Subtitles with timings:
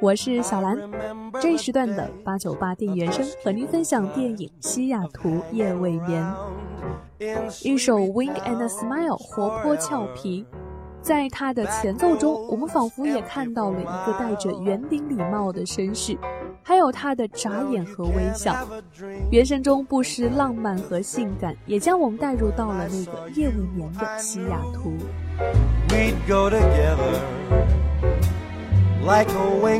[0.00, 0.78] 我是小兰。
[1.40, 6.24] 这一时段的八九八电影原声和您分享电影《西雅图夜未眠》，
[7.68, 10.46] 一首《Wink and a Smile》活泼俏皮。
[11.00, 16.16] 在它的前奏中，我们仿佛也看到了一个戴着圆顶礼帽的绅士，
[16.62, 18.54] 还有他的眨眼和微笑。
[19.30, 24.92] 原声中不失浪漫和性感，也将我们带入到了那个夜未眠的西雅图。
[29.08, 29.78] Get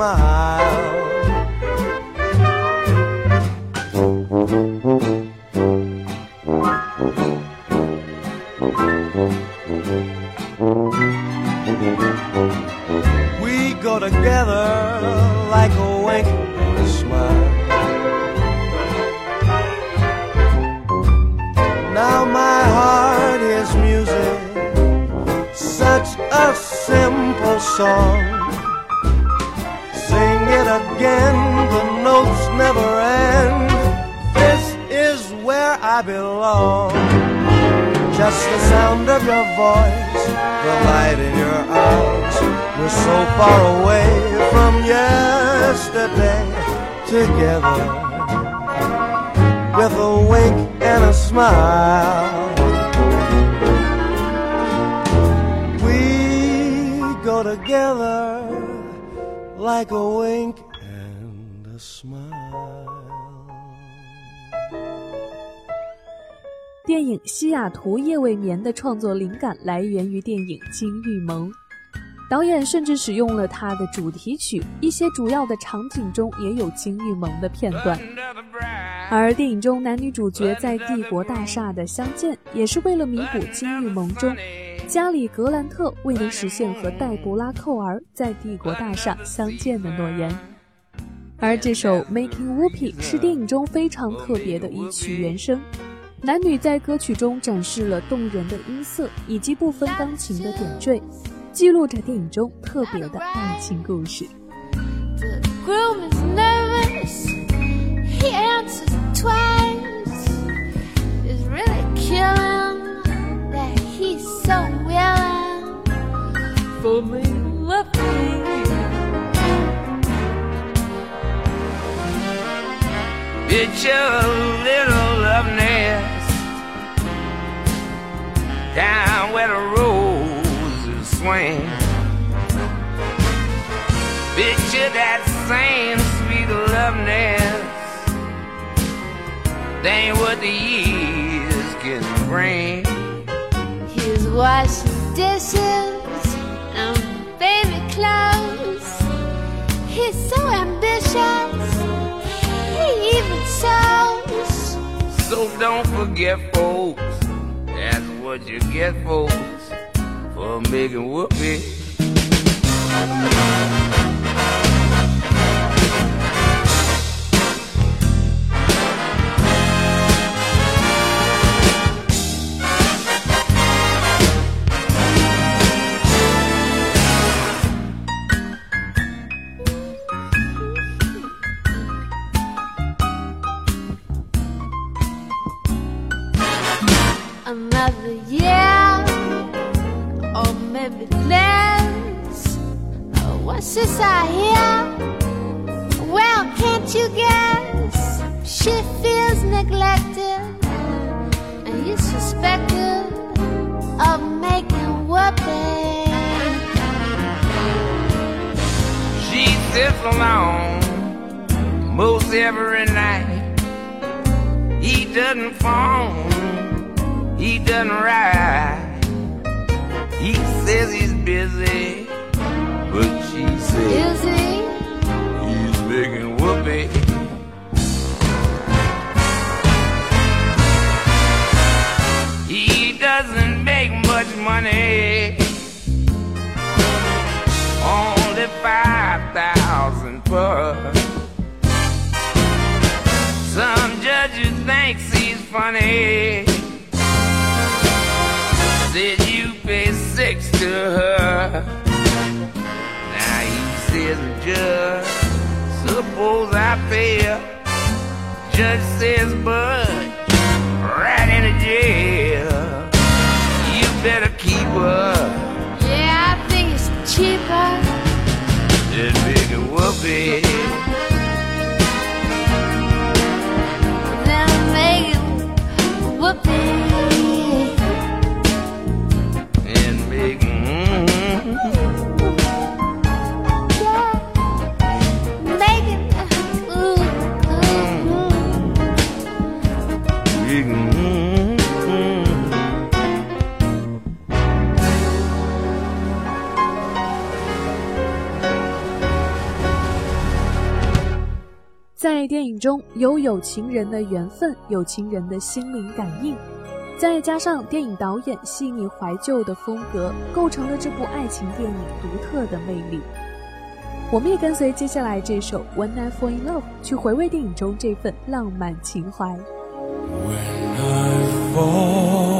[0.00, 0.80] smile.
[13.42, 14.66] We go together
[15.50, 17.50] like a wink and a smile.
[21.92, 24.40] Now my heart is music,
[25.54, 28.39] such a simple song
[31.00, 31.40] again,
[31.76, 33.70] the notes never end.
[34.34, 36.92] This is where I belong.
[38.20, 40.24] Just the sound of your voice,
[40.66, 42.36] the light in your eyes.
[42.76, 44.10] We're so far away
[44.52, 46.44] from yesterday
[47.16, 47.80] together.
[49.78, 52.48] With a wink and a smile.
[55.86, 58.20] We go together
[59.56, 60.69] like a wink。
[66.84, 71.48] 电影《西雅图夜未眠》的创作灵感来源于电影《金玉盟》，
[72.28, 77.98] 导演甚至使用了它的主题曲，一些主要的场景中也有金玉盟的片段。
[79.10, 84.36] 而电影中男女主角在帝国大厦的相见，也是为了弥补金玉盟中。
[84.86, 90.36] 加里·格兰特未能实现和黛博拉·寇尔在帝国大厦相见的诺言，
[91.40, 95.58] 而这首《Making Whoopee》是电影中非常特别的一曲原声。
[96.20, 101.02] 男女在歌曲中展示了动人的音色以及部分钢琴的点缀，
[101.50, 104.26] 记录着电影中特别的爱情故事。
[114.50, 115.84] so willing
[116.82, 117.39] for me to love me.
[123.52, 124.22] It's your
[124.62, 126.30] little love nest
[128.76, 131.60] down where the roses swing.
[134.36, 137.66] Picture that same sweet love nest.
[139.82, 142.84] That ain't what the years can bring
[143.88, 145.54] He's washing dishes
[146.78, 146.98] and
[147.38, 148.88] baby clothes.
[149.88, 151.69] He's so ambitious,
[155.40, 157.00] Don't forget, folks,
[157.64, 159.32] that's what you get, folks,
[160.34, 161.62] for making whoopee.
[187.50, 189.04] Another year
[190.36, 192.56] or maybe less.
[193.16, 196.06] Oh, what's this I hear?
[196.06, 198.22] Well, can't you guess?
[198.44, 198.70] She
[199.02, 200.40] feels neglected
[201.66, 203.12] and you suspected
[203.98, 206.06] of making whoopee.
[209.26, 210.78] She sits alone
[211.96, 213.38] most every night.
[214.80, 216.39] He doesn't phone,
[217.40, 219.00] he doesn't write.
[220.18, 220.34] He
[220.64, 222.06] says he's busy,
[222.92, 224.60] but she says he?
[225.48, 226.88] he's making whoopee.
[232.46, 235.38] He doesn't make much money.
[237.82, 240.92] Only five thousand per.
[243.54, 246.49] Some judges thinks he's funny.
[250.90, 251.64] Her.
[253.16, 253.60] Now he
[253.90, 255.06] says, Judge,
[255.86, 257.38] suppose I her.
[258.52, 259.88] Judge says, Bud,
[260.82, 262.88] right into jail.
[263.78, 265.14] You better keep her.
[265.82, 267.68] Yeah, I think it's cheaper.
[268.90, 270.42] That big whoopee.
[274.26, 276.79] than making whoopee.
[302.60, 306.36] 中有有情人的缘分，有情人的心灵感应，
[306.98, 313.00] 再加上电影导演细腻怀旧的风格，构成了这部爱情电影独特的魅力。
[314.12, 319.26] 我们也跟随接下来这首《When I Fall in Love》去回味电影中这份浪漫情怀。
[319.26, 321.24] When I
[321.54, 322.39] fall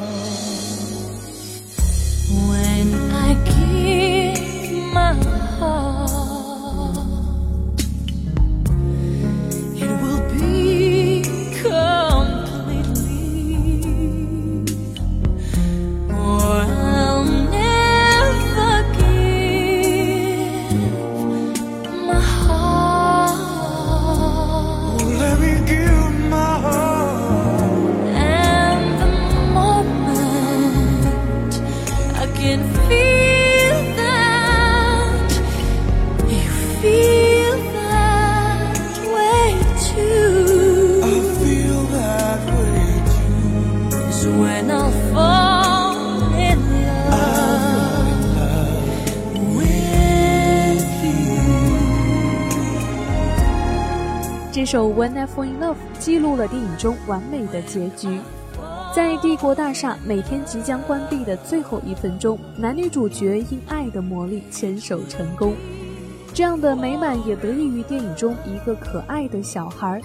[54.61, 58.19] 这首《When I Fall in Love》记录了电影中完美的结局。
[58.95, 65.55] 在帝国大厦每天即将关闭的最后一分钟，男女主角因爱的魔力牵手成功。
[66.31, 69.99] 这样的美满也得益于电影中一个可爱的小孩，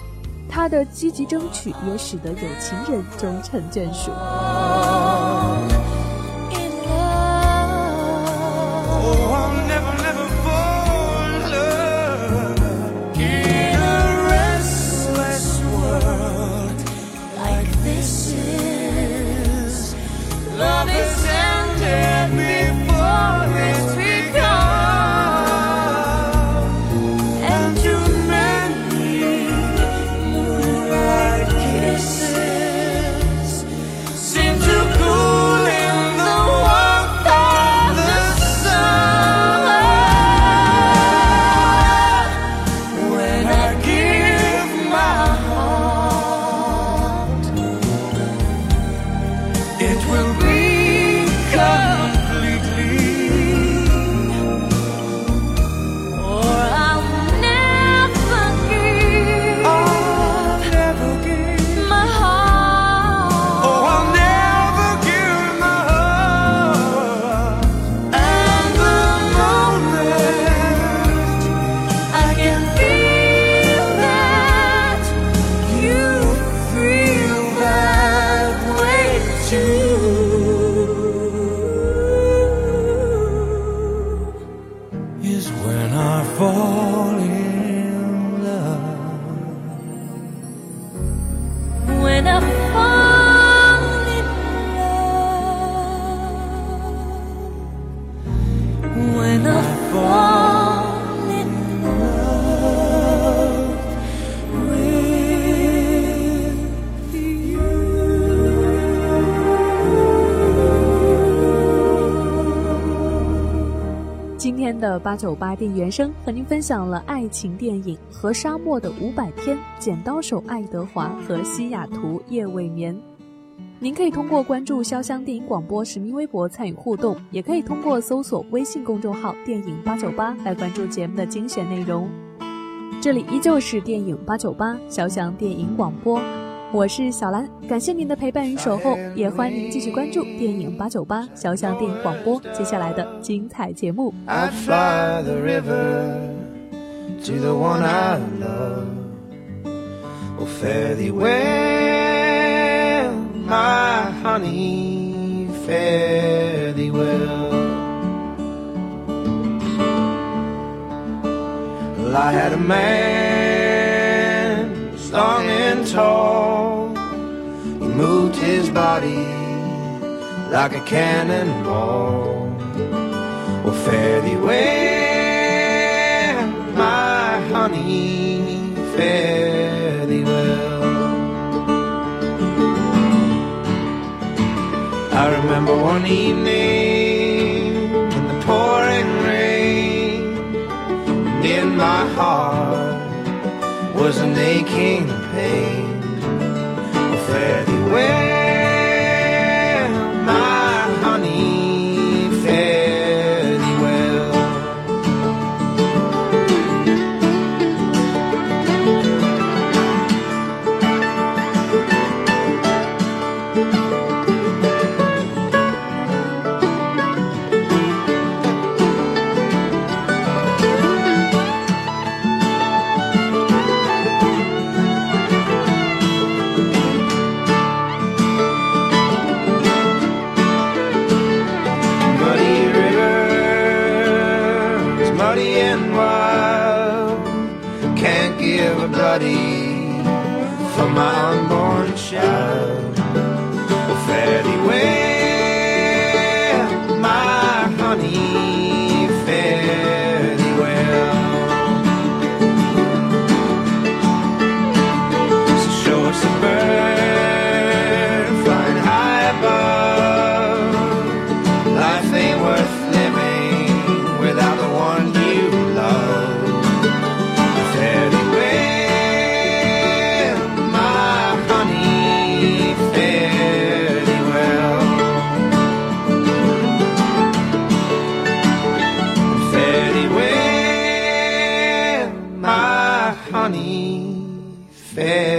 [0.49, 4.09] 他的积极争取也使得有情人终成眷属。
[50.09, 50.46] Will
[114.37, 122.95] 今天的八九八电影原声和您分享了爱情电影《和沙漠的五百天》《剪刀手爱德华》和《西雅图夜未眠》。
[123.79, 132.07] 您可以通过关注潇湘电影广播实名微博参与互动，也可以通过搜索微信公众号“电影八九八”来关注节目的精选内容。
[133.01, 136.21] 这里依旧是电影八九八潇湘电影广播，
[136.73, 144.13] 我是小兰，感谢您的陪伴与守候，也欢迎继续关注电影八九八肖像电影广播接下来的精彩节目。
[165.91, 166.95] Tall.
[167.79, 169.25] He moved his body
[170.51, 172.47] like a cannonball.
[173.63, 175.27] Well, fare thee well,
[176.73, 180.67] my honey, fare thee well.
[185.13, 187.75] I remember one evening
[188.17, 190.37] in the pouring rain,
[191.09, 192.97] and in my heart
[193.95, 195.76] was an aching pain.
[284.97, 285.36] Fare